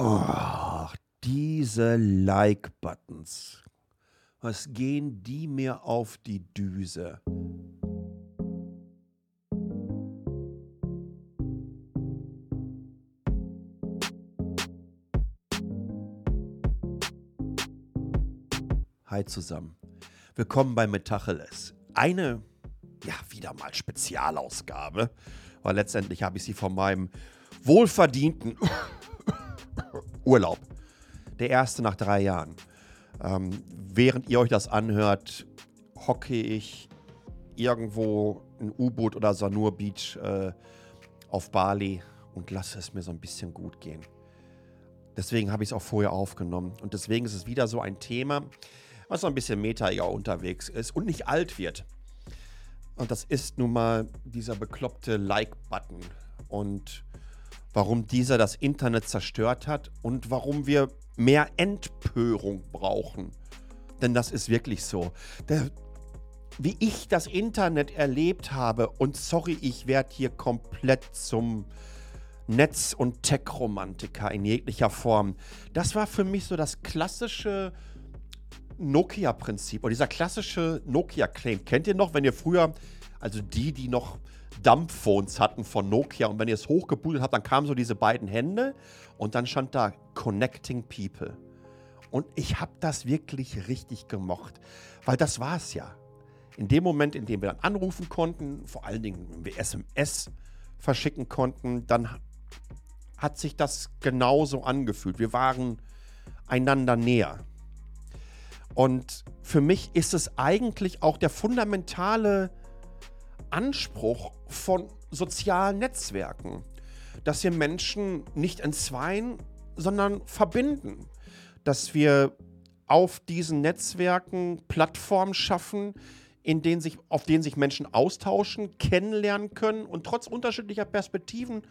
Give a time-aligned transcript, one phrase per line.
[0.00, 0.86] Oh,
[1.24, 3.64] diese Like-Buttons.
[4.40, 7.20] Was gehen die mir auf die Düse?
[19.06, 19.74] Hi zusammen.
[20.36, 21.74] Willkommen bei Metacheles.
[21.94, 22.40] Eine,
[23.02, 25.10] ja, wieder mal Spezialausgabe,
[25.64, 27.10] weil letztendlich habe ich sie von meinem
[27.64, 28.56] wohlverdienten
[30.28, 30.58] Urlaub.
[31.38, 32.54] Der erste nach drei Jahren.
[33.24, 35.46] Ähm, während ihr euch das anhört,
[36.06, 36.90] hocke ich
[37.56, 40.52] irgendwo in U-Boot oder Sanur Beach äh,
[41.30, 42.02] auf Bali
[42.34, 44.02] und lasse es mir so ein bisschen gut gehen.
[45.16, 46.74] Deswegen habe ich es auch vorher aufgenommen.
[46.82, 48.42] Und deswegen ist es wieder so ein Thema,
[49.08, 51.86] was so ein bisschen meta unterwegs ist und nicht alt wird.
[52.96, 56.00] Und das ist nun mal dieser bekloppte Like-Button.
[56.48, 57.02] Und
[57.78, 63.30] warum dieser das Internet zerstört hat und warum wir mehr Empörung brauchen.
[64.02, 65.12] Denn das ist wirklich so.
[65.48, 65.70] Der,
[66.58, 71.66] wie ich das Internet erlebt habe, und sorry, ich werde hier komplett zum
[72.48, 75.36] Netz- und Tech-Romantiker in jeglicher Form.
[75.72, 77.72] Das war für mich so das klassische
[78.78, 81.64] Nokia-Prinzip oder dieser klassische Nokia-Claim.
[81.64, 82.72] Kennt ihr noch, wenn ihr früher,
[83.20, 84.18] also die, die noch
[84.62, 88.28] Dumbphones hatten von Nokia und wenn ihr es hochgebootet habt, dann kamen so diese beiden
[88.28, 88.74] Hände
[89.16, 91.36] und dann stand da Connecting People.
[92.10, 94.60] Und ich habe das wirklich richtig gemocht,
[95.04, 95.94] weil das war es ja.
[96.56, 100.30] In dem Moment, in dem wir dann anrufen konnten, vor allen Dingen, wenn wir SMS
[100.78, 102.08] verschicken konnten, dann
[103.16, 105.18] hat sich das genauso angefühlt.
[105.18, 105.78] Wir waren
[106.46, 107.38] einander näher.
[108.78, 112.52] Und für mich ist es eigentlich auch der fundamentale
[113.50, 116.62] Anspruch von sozialen Netzwerken,
[117.24, 119.38] dass wir Menschen nicht entzweien,
[119.74, 121.08] sondern verbinden,
[121.64, 122.36] dass wir
[122.86, 125.94] auf diesen Netzwerken Plattformen schaffen,
[126.44, 131.62] in denen sich, auf denen sich Menschen austauschen, kennenlernen können und trotz unterschiedlicher Perspektiven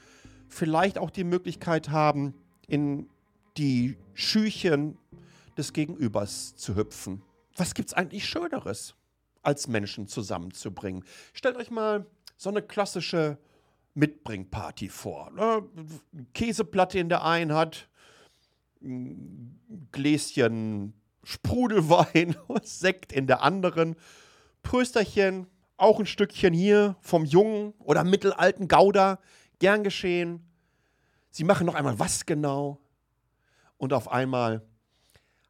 [0.50, 2.34] vielleicht auch die Möglichkeit haben,
[2.68, 3.08] in
[3.58, 4.98] die Schüchen
[5.58, 7.24] des Gegenübers zu hüpfen.
[7.56, 8.96] Was gibt es eigentlich Schöneres?
[9.48, 11.06] als Menschen zusammenzubringen.
[11.32, 13.38] Stellt euch mal so eine klassische
[13.94, 15.32] Mitbringparty vor.
[15.32, 15.64] Ne?
[16.34, 17.88] Käseplatte in der einen hat,
[18.82, 23.96] ein Gläschen Sprudelwein, Sekt in der anderen,
[24.64, 25.48] Prösterchen,
[25.78, 29.20] auch ein Stückchen hier vom jungen oder mittelalten Gouda,
[29.60, 30.46] gern geschehen.
[31.30, 32.82] Sie machen noch einmal was genau
[33.78, 34.62] und auf einmal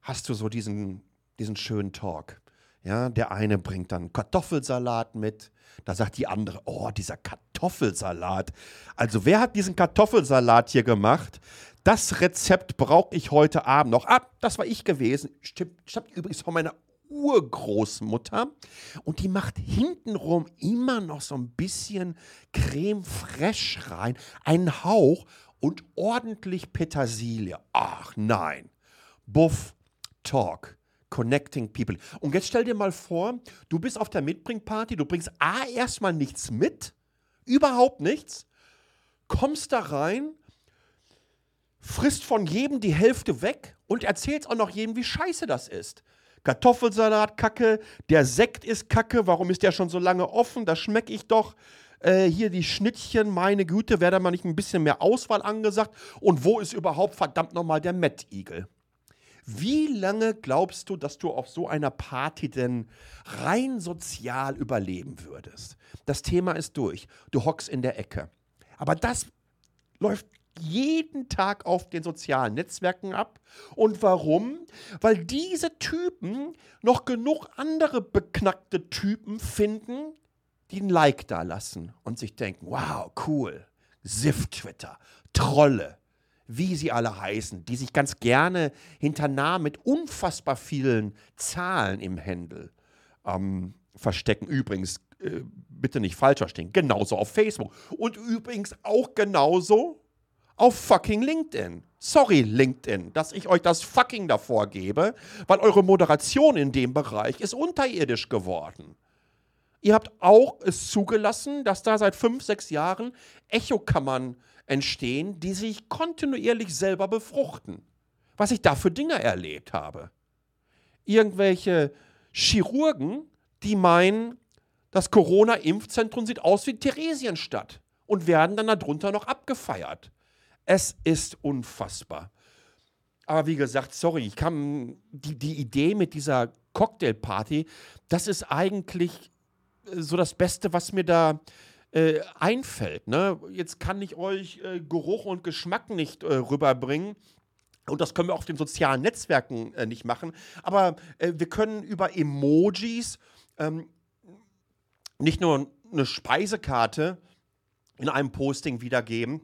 [0.08, 1.02] hast du so diesen,
[1.38, 2.42] diesen schönen Talk.
[2.84, 5.52] Ja, der eine bringt dann Kartoffelsalat mit.
[5.84, 8.54] Da sagt die andere, oh, dieser Kartoffelsalat.
[8.96, 11.42] Also wer hat diesen Kartoffelsalat hier gemacht?
[11.84, 14.06] Das Rezept brauche ich heute Abend noch.
[14.06, 15.32] Ah, das war ich gewesen.
[15.42, 16.74] Stimmt, stammt übrigens von meiner
[17.10, 18.48] Urgroßmutter.
[19.04, 22.16] Und die macht hintenrum immer noch so ein bisschen
[22.54, 24.18] Creme fraiche rein.
[24.46, 25.26] Einen Hauch
[25.60, 27.60] und ordentlich Petersilie.
[27.74, 28.70] Ach nein.
[29.26, 29.74] Buff
[30.28, 30.78] Talk.
[31.10, 31.98] Connecting People.
[32.20, 33.40] Und jetzt stell dir mal vor,
[33.70, 36.94] du bist auf der Mitbringparty, du bringst A erstmal nichts mit,
[37.46, 38.46] überhaupt nichts,
[39.30, 40.34] kommst da rein,
[41.80, 46.04] frisst von jedem die Hälfte weg und erzählst auch noch jedem, wie scheiße das ist.
[46.44, 50.66] Kartoffelsalat, Kacke, der Sekt ist Kacke, warum ist der schon so lange offen?
[50.66, 51.56] Das schmecke ich doch.
[52.00, 55.96] Äh, hier die Schnittchen, meine Güte, wäre da mal nicht ein bisschen mehr Auswahl angesagt?
[56.20, 58.68] Und wo ist überhaupt verdammt nochmal der Mettigel?
[59.50, 62.90] Wie lange glaubst du, dass du auf so einer Party denn
[63.24, 65.78] rein sozial überleben würdest?
[66.06, 67.08] Das Thema ist durch.
[67.32, 68.30] Du hockst in der Ecke.
[68.78, 69.26] Aber das
[70.00, 70.28] läuft
[70.60, 73.40] jeden Tag auf den sozialen Netzwerken ab.
[73.76, 74.60] Und warum?
[75.00, 80.14] Weil diese Typen noch genug andere beknackte Typen finden,
[80.72, 83.66] die ein Like da lassen und sich denken, wow, cool,
[84.04, 85.00] Sif-Twitter,
[85.32, 85.98] Trolle,
[86.48, 92.18] wie sie alle heißen, die sich ganz gerne hinter Namen mit unfassbar vielen Zahlen im
[92.18, 92.72] Händel
[93.26, 94.48] ähm, verstecken.
[94.48, 97.74] Übrigens, äh, bitte nicht falsch verstehen, genauso auf Facebook.
[97.98, 100.02] Und übrigens auch genauso
[100.56, 101.84] auf fucking LinkedIn.
[102.00, 105.16] Sorry, LinkedIn, dass ich euch das fucking davor gebe,
[105.48, 108.96] weil eure Moderation in dem Bereich ist unterirdisch geworden.
[109.82, 113.14] Ihr habt auch es zugelassen, dass da seit fünf, sechs Jahren
[113.48, 114.36] Echokammern
[114.68, 117.82] entstehen, die sich kontinuierlich selber befruchten.
[118.36, 120.12] Was ich da für Dinge erlebt habe.
[121.06, 121.92] Irgendwelche
[122.32, 123.24] Chirurgen,
[123.64, 124.38] die meinen,
[124.92, 130.12] das Corona-Impfzentrum sieht aus wie Theresienstadt und werden dann darunter noch abgefeiert.
[130.66, 132.32] Es ist unfassbar.
[133.26, 137.66] Aber wie gesagt, sorry, ich kam, die, die Idee mit dieser Cocktailparty,
[138.08, 139.32] das ist eigentlich
[139.86, 141.40] äh, so das Beste, was mir da
[141.92, 143.08] äh, einfällt.
[143.08, 143.40] Ne?
[143.52, 147.16] Jetzt kann ich euch äh, Geruch und Geschmack nicht äh, rüberbringen.
[147.90, 150.34] Und das können wir auf den sozialen Netzwerken äh, nicht machen.
[150.64, 153.18] Aber äh, wir können über Emojis
[153.58, 153.90] ähm,
[155.20, 157.18] nicht nur eine Speisekarte
[157.98, 159.42] in einem Posting wiedergeben.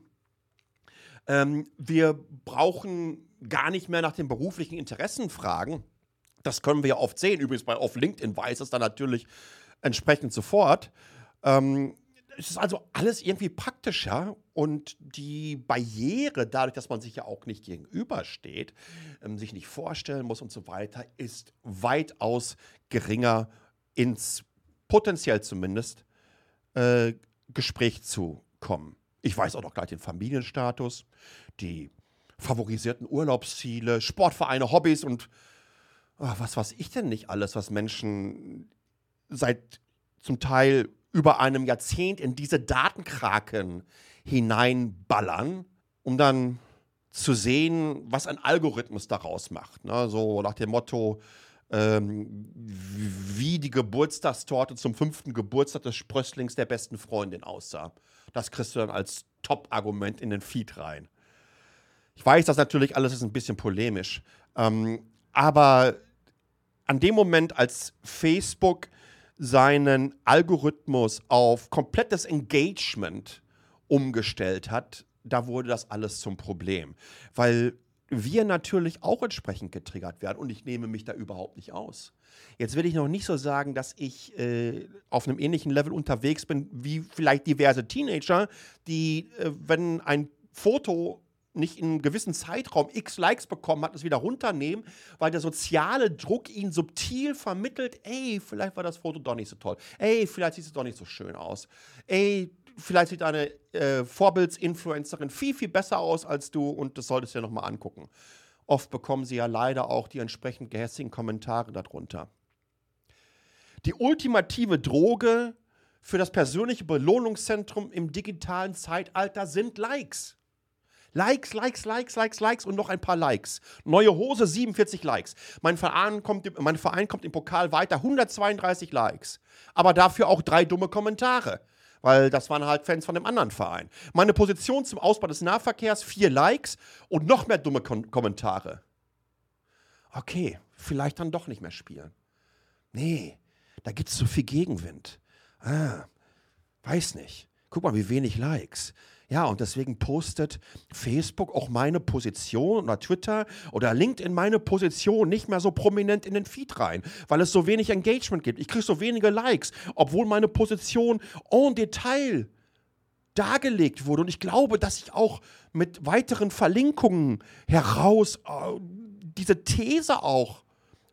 [1.27, 2.13] Ähm, wir
[2.45, 5.83] brauchen gar nicht mehr nach den beruflichen Interessen fragen.
[6.43, 7.39] Das können wir ja oft sehen.
[7.39, 9.25] Übrigens bei auf LinkedIn weiß es dann natürlich
[9.81, 10.91] entsprechend sofort.
[11.43, 11.95] Ähm,
[12.37, 17.45] es ist also alles irgendwie praktischer und die Barriere, dadurch, dass man sich ja auch
[17.45, 18.73] nicht gegenübersteht,
[19.21, 22.57] ähm, sich nicht vorstellen muss und so weiter, ist weitaus
[22.89, 23.49] geringer
[23.95, 24.43] ins
[24.87, 26.05] potenziell zumindest
[26.75, 27.13] äh,
[27.53, 28.95] Gespräch zu kommen.
[29.21, 31.05] Ich weiß auch noch gleich den Familienstatus,
[31.59, 31.91] die
[32.39, 35.29] favorisierten Urlaubsziele, Sportvereine, Hobbys und
[36.17, 38.69] oh, was weiß ich denn nicht alles, was Menschen
[39.29, 39.79] seit
[40.19, 43.83] zum Teil über einem Jahrzehnt in diese Datenkraken
[44.25, 45.65] hineinballern,
[46.01, 46.59] um dann
[47.11, 49.85] zu sehen, was ein Algorithmus daraus macht.
[49.85, 50.09] Ne?
[50.09, 51.21] So nach dem Motto,
[51.69, 57.93] ähm, wie die Geburtstagstorte zum fünften Geburtstag des Sprösslings der besten Freundin aussah.
[58.33, 61.07] Das kriegst du dann als Top-Argument in den Feed rein.
[62.15, 64.23] Ich weiß, das natürlich alles ist ein bisschen polemisch,
[64.55, 65.95] ähm, aber
[66.85, 68.89] an dem Moment, als Facebook
[69.43, 73.41] seinen Algorithmus auf komplettes Engagement
[73.89, 76.95] umgestellt hat, da wurde das alles zum Problem.
[77.35, 77.73] Weil
[78.07, 82.13] wir natürlich auch entsprechend getriggert werden und ich nehme mich da überhaupt nicht aus.
[82.57, 86.45] Jetzt will ich noch nicht so sagen, dass ich äh, auf einem ähnlichen Level unterwegs
[86.45, 88.47] bin wie vielleicht diverse Teenager,
[88.87, 91.22] die, äh, wenn ein Foto
[91.53, 94.85] nicht in einem gewissen Zeitraum x Likes bekommen hat, es wieder runternehmen,
[95.19, 99.55] weil der soziale Druck ihn subtil vermittelt, ey, vielleicht war das Foto doch nicht so
[99.55, 99.77] toll.
[99.97, 101.67] Ey, vielleicht sieht es doch nicht so schön aus.
[102.07, 107.35] Ey, vielleicht sieht deine äh, Vorbildsinfluencerin viel, viel besser aus als du und das solltest
[107.35, 108.09] du dir nochmal angucken.
[108.65, 112.29] Oft bekommen sie ja leider auch die entsprechend gehässigen Kommentare darunter.
[113.85, 115.55] Die ultimative Droge
[116.01, 120.37] für das persönliche Belohnungszentrum im digitalen Zeitalter sind Likes.
[121.13, 123.61] Likes, Likes, Likes, Likes, Likes und noch ein paar Likes.
[123.85, 125.35] Neue Hose, 47 Likes.
[125.61, 129.39] Mein Verein kommt, mein Verein kommt im Pokal weiter, 132 Likes.
[129.73, 131.61] Aber dafür auch drei dumme Kommentare.
[132.01, 133.89] Weil das waren halt Fans von dem anderen Verein.
[134.13, 136.77] Meine Position zum Ausbau des Nahverkehrs, vier Likes
[137.07, 138.83] und noch mehr dumme Kom Kommentare.
[140.11, 142.11] Okay, vielleicht dann doch nicht mehr spielen.
[142.91, 143.37] Nee,
[143.83, 145.19] da gibt es so viel Gegenwind.
[145.59, 146.05] Ah,
[146.83, 147.47] weiß nicht.
[147.69, 148.93] Guck mal, wie wenig Likes.
[149.33, 150.59] Ja, und deswegen postet
[150.93, 156.35] Facebook auch meine Position oder Twitter oder LinkedIn meine Position nicht mehr so prominent in
[156.35, 158.59] den Feed rein, weil es so wenig Engagement gibt.
[158.59, 161.19] Ich kriege so wenige Likes, obwohl meine Position
[161.49, 162.47] en Detail
[163.33, 164.21] dargelegt wurde.
[164.21, 165.41] Und ich glaube, dass ich auch
[165.71, 168.79] mit weiteren Verlinkungen heraus äh,
[169.35, 170.62] diese These auch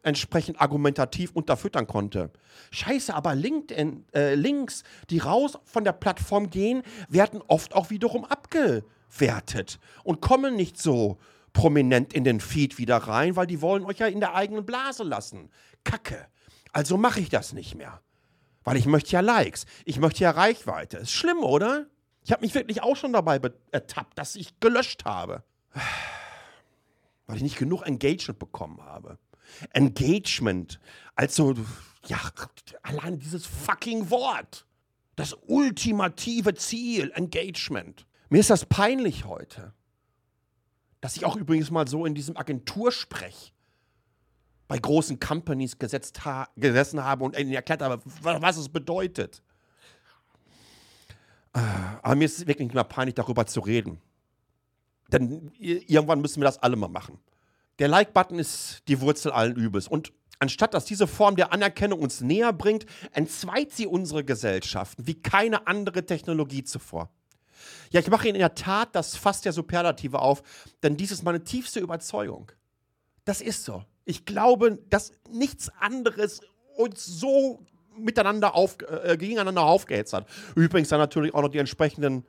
[0.02, 2.31] entsprechend argumentativ unterfüttern konnte.
[2.70, 8.25] Scheiße, aber LinkedIn, äh, Links, die raus von der Plattform gehen, werden oft auch wiederum
[8.25, 11.19] abgewertet und kommen nicht so
[11.52, 15.02] prominent in den Feed wieder rein, weil die wollen euch ja in der eigenen Blase
[15.02, 15.50] lassen.
[15.85, 16.26] Kacke.
[16.73, 18.00] Also mache ich das nicht mehr.
[18.62, 20.99] Weil ich möchte ja Likes, ich möchte ja Reichweite.
[20.99, 21.87] Ist schlimm, oder?
[22.23, 23.40] Ich habe mich wirklich auch schon dabei
[23.73, 25.42] ertappt, dass ich gelöscht habe.
[27.26, 29.19] Weil ich nicht genug Engagement bekommen habe.
[29.73, 30.80] Engagement.
[31.14, 31.54] Also,
[32.07, 32.19] ja,
[32.83, 34.66] allein dieses fucking Wort.
[35.16, 38.07] Das ultimative Ziel, Engagement.
[38.30, 39.75] Mir ist das peinlich heute.
[41.00, 43.52] Dass ich auch übrigens mal so in diesem Agentursprech
[44.69, 49.42] bei großen Companies gesetzt ha gesessen habe und ihnen erklärt habe, was es bedeutet.
[51.52, 54.00] Ah, aber mir ist es wirklich nicht mehr peinlich, darüber zu reden.
[55.11, 57.19] Denn irgendwann müssen wir das alle mal machen.
[57.80, 59.88] Der Like-Button ist die Wurzel allen Übels.
[59.88, 65.20] Und anstatt dass diese Form der Anerkennung uns näher bringt, entzweit sie unsere Gesellschaften wie
[65.20, 67.10] keine andere Technologie zuvor.
[67.90, 70.42] Ja, ich mache Ihnen in der Tat das Fass der Superlative auf,
[70.82, 72.52] denn dies ist meine tiefste Überzeugung.
[73.25, 73.82] Das ist so.
[74.04, 76.40] Ich glaube, dass nichts anderes
[76.76, 77.64] uns so
[77.96, 80.26] miteinander auf, äh, gegeneinander aufgehetzt hat.
[80.54, 82.26] Übrigens dann natürlich auch noch die entsprechenden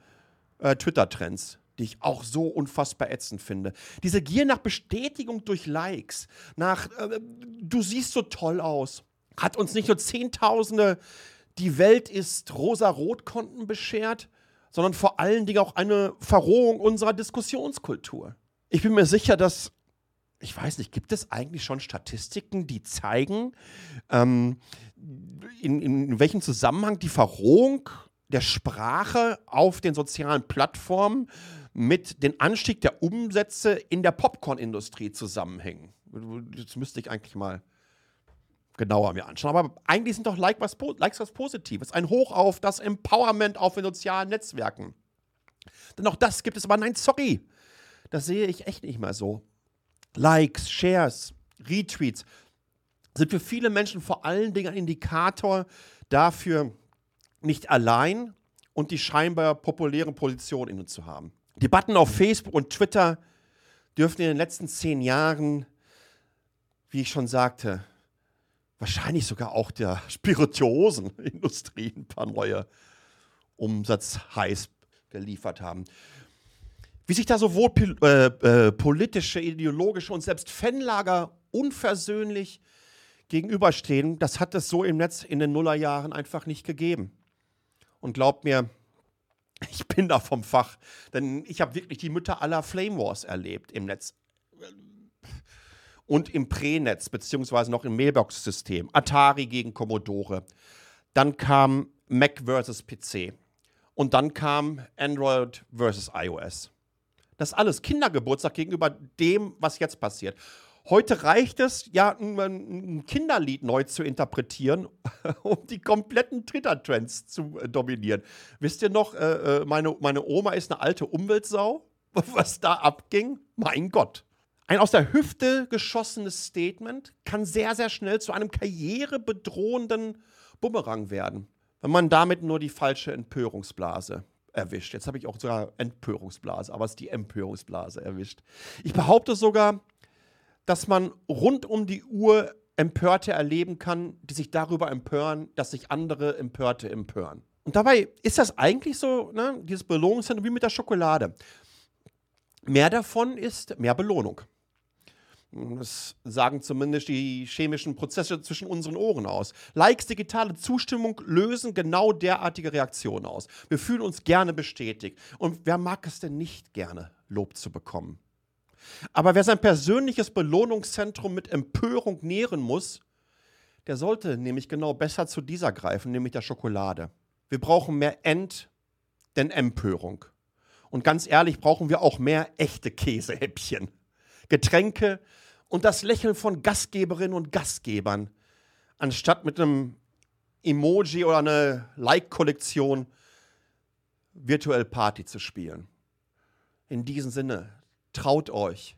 [0.60, 3.74] äh, Twitter-Trends die ich auch so unfassbar ätzend finde.
[4.04, 7.20] Diese Gier nach Bestätigung durch Likes, nach äh,
[7.62, 9.04] du siehst so toll aus,
[9.38, 11.00] hat uns nicht nur Zehntausende
[11.58, 14.30] die Welt ist rosa-rot-Konten beschert,
[14.72, 18.36] sondern vor allen Dingen auch eine Verrohung unserer Diskussionskultur.
[18.70, 19.74] Ich bin mir sicher, dass
[20.42, 23.52] ich weiß nicht, gibt es eigentlich schon Statistiken, die zeigen,
[24.10, 24.58] ähm,
[25.62, 27.90] in, in welchem Zusammenhang die Verrohung
[28.28, 31.30] der Sprache auf den sozialen Plattformen
[31.74, 35.94] mit dem Anstieg der Umsätze in der Popcorn-Industrie zusammenhängen?
[36.06, 37.62] Das müsste ich eigentlich mal
[38.78, 39.56] genauer mir anschauen.
[39.56, 41.92] Aber eigentlich sind doch Like was, Likes was Positives.
[41.92, 44.94] Ein Hoch auf das Empowerment auf den sozialen Netzwerken.
[45.98, 47.46] Denn auch das gibt es, aber nein, sorry.
[48.10, 49.42] Das sehe ich echt nicht mal so.
[50.16, 52.26] Likes, Shares, Retweets
[53.16, 55.66] sind für viele Menschen vor allen Dingen ein Indikator
[56.10, 56.72] dafür,
[57.42, 58.34] nicht allein
[58.74, 61.34] und die scheinbar populären Positionen inne zu haben.
[61.62, 63.20] Debatten auf Facebook und Twitter
[63.98, 65.66] dürften in den letzten zehn Jahren,
[66.90, 67.84] wie ich schon sagte,
[68.80, 72.68] wahrscheinlich sogar auch der Spirituosenindustrie ein paar neue
[73.58, 74.70] Umsatzhighs
[75.10, 75.86] geliefert haben.
[77.06, 82.62] Wie sich da sowohl äh, äh, politische, ideologische und selbst Fanlager unversöhnlich
[83.28, 87.12] gegenüberstehen, das hat es so im Netz in den Nullerjahren einfach nicht gegeben.
[88.00, 88.70] Und glaubt mir,
[89.72, 90.78] ich bin da vom Fach,
[91.14, 94.14] denn ich habe wirklich die Mütter aller Flame Wars erlebt im Netz
[96.06, 98.90] und im Pränetz, beziehungsweise noch im Mailbox-System.
[98.92, 100.44] Atari gegen Commodore.
[101.14, 103.34] Dann kam Mac versus PC.
[103.94, 106.72] Und dann kam Android versus iOS.
[107.38, 110.38] Das ist alles Kindergeburtstag gegenüber dem, was jetzt passiert.
[110.90, 114.88] Heute reicht es, ja, ein, Kinderlied neu zu interpretieren,
[115.44, 118.24] um die kompletten Twitter-Trends zu äh, dominieren.
[118.60, 121.88] Wisst ihr noch, äh, äh meine, meine Oma ist eine alte Umweltsau?
[122.14, 123.40] Was da abging?
[123.56, 124.26] Mein Gott.
[124.68, 130.18] Ein aus der Hüfte geschossenes Statement kann sehr, sehr schnell zu einem karrierebedrohenden
[130.62, 131.48] Bumerang werden,
[131.82, 134.24] wenn man damit nur die falsche Empörungsblase
[134.54, 134.94] erwischt.
[134.94, 138.44] Jetzt habe ich auch sogar Empörungsblase, aber es ist die Empörungsblase erwischt.
[138.84, 139.82] Ich behaupte sogar,
[140.66, 145.92] dass man rund um die Uhr Empörte erleben kann, die sich darüber empören, dass sich
[145.92, 147.44] andere Empörte empören.
[147.64, 151.36] Und dabei ist das eigentlich so, ne, dieses Belohnungszentrum wie mit der Schokolade.
[152.64, 154.42] Mehr davon ist mehr Belohnung.
[155.52, 159.54] Das sagen zumindest die chemischen Prozesse zwischen unseren Ohren aus.
[159.74, 163.48] Likes, digitale Zustimmung lösen genau derartige Reaktionen aus.
[163.68, 165.20] Wir fühlen uns gerne bestätigt.
[165.40, 168.18] Und wer mag es denn nicht gerne, Lob zu bekommen?
[169.14, 173.02] Aber wer sein persönliches Belohnungszentrum mit Empörung nähren muss,
[173.88, 177.10] der sollte nämlich genau besser zu dieser greifen, nämlich der Schokolade.
[177.50, 178.70] Wir brauchen mehr Ent
[179.36, 180.26] denn Empörung.
[180.90, 183.90] Und ganz ehrlich brauchen wir auch mehr echte Käsehäppchen.
[184.50, 185.20] Getränke
[185.70, 188.30] und das Lächeln von Gastgeberinnen und Gastgebern,
[188.98, 189.96] anstatt mit einem
[190.64, 193.08] Emoji oder einer Like-Kollektion
[194.34, 195.88] virtuell Party zu spielen.
[196.90, 197.70] In diesem Sinne,
[198.14, 198.96] traut euch.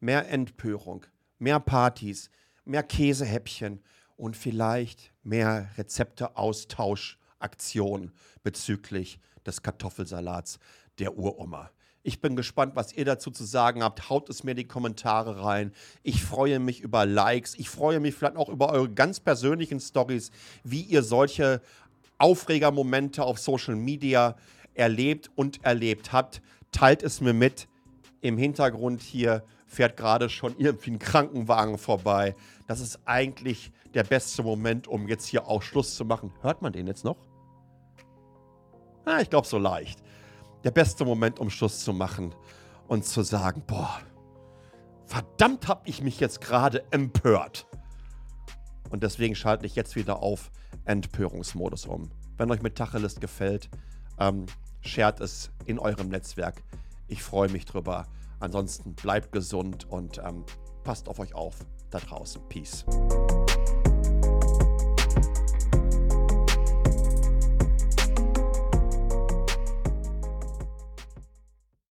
[0.00, 1.04] Mehr Empörung,
[1.38, 2.30] mehr Partys,
[2.64, 3.82] mehr Käsehäppchen
[4.16, 10.58] und vielleicht mehr Rezepte-Austauschaktionen bezüglich des Kartoffelsalats
[10.98, 11.70] der Uroma.
[12.02, 14.08] Ich bin gespannt, was ihr dazu zu sagen habt.
[14.08, 15.72] Haut es mir in die Kommentare rein.
[16.04, 17.56] Ich freue mich über Likes.
[17.56, 20.30] Ich freue mich vielleicht auch über eure ganz persönlichen Stories,
[20.62, 21.60] wie ihr solche
[22.18, 24.36] Aufregermomente auf Social Media
[24.74, 26.42] erlebt und erlebt habt.
[26.70, 27.66] Teilt es mir mit.
[28.20, 32.34] Im Hintergrund hier fährt gerade schon irgendwie ein Krankenwagen vorbei.
[32.66, 36.32] Das ist eigentlich der beste Moment, um jetzt hier auch Schluss zu machen.
[36.42, 37.16] Hört man den jetzt noch?
[39.04, 40.02] Ah, ich glaube so leicht
[40.66, 42.34] der beste Moment, um Schluss zu machen
[42.88, 44.00] und zu sagen, boah,
[45.04, 47.68] verdammt habe ich mich jetzt gerade empört.
[48.90, 50.50] Und deswegen schalte ich jetzt wieder auf
[50.84, 52.10] Empörungsmodus um.
[52.36, 53.70] Wenn euch Metacheles gefällt,
[54.18, 54.46] ähm,
[54.80, 56.60] shared es in eurem Netzwerk.
[57.08, 58.06] Ich freue mich drüber.
[58.40, 60.44] Ansonsten bleibt gesund und ähm,
[60.84, 61.56] passt auf euch auf
[61.90, 62.42] da draußen.
[62.48, 62.84] Peace.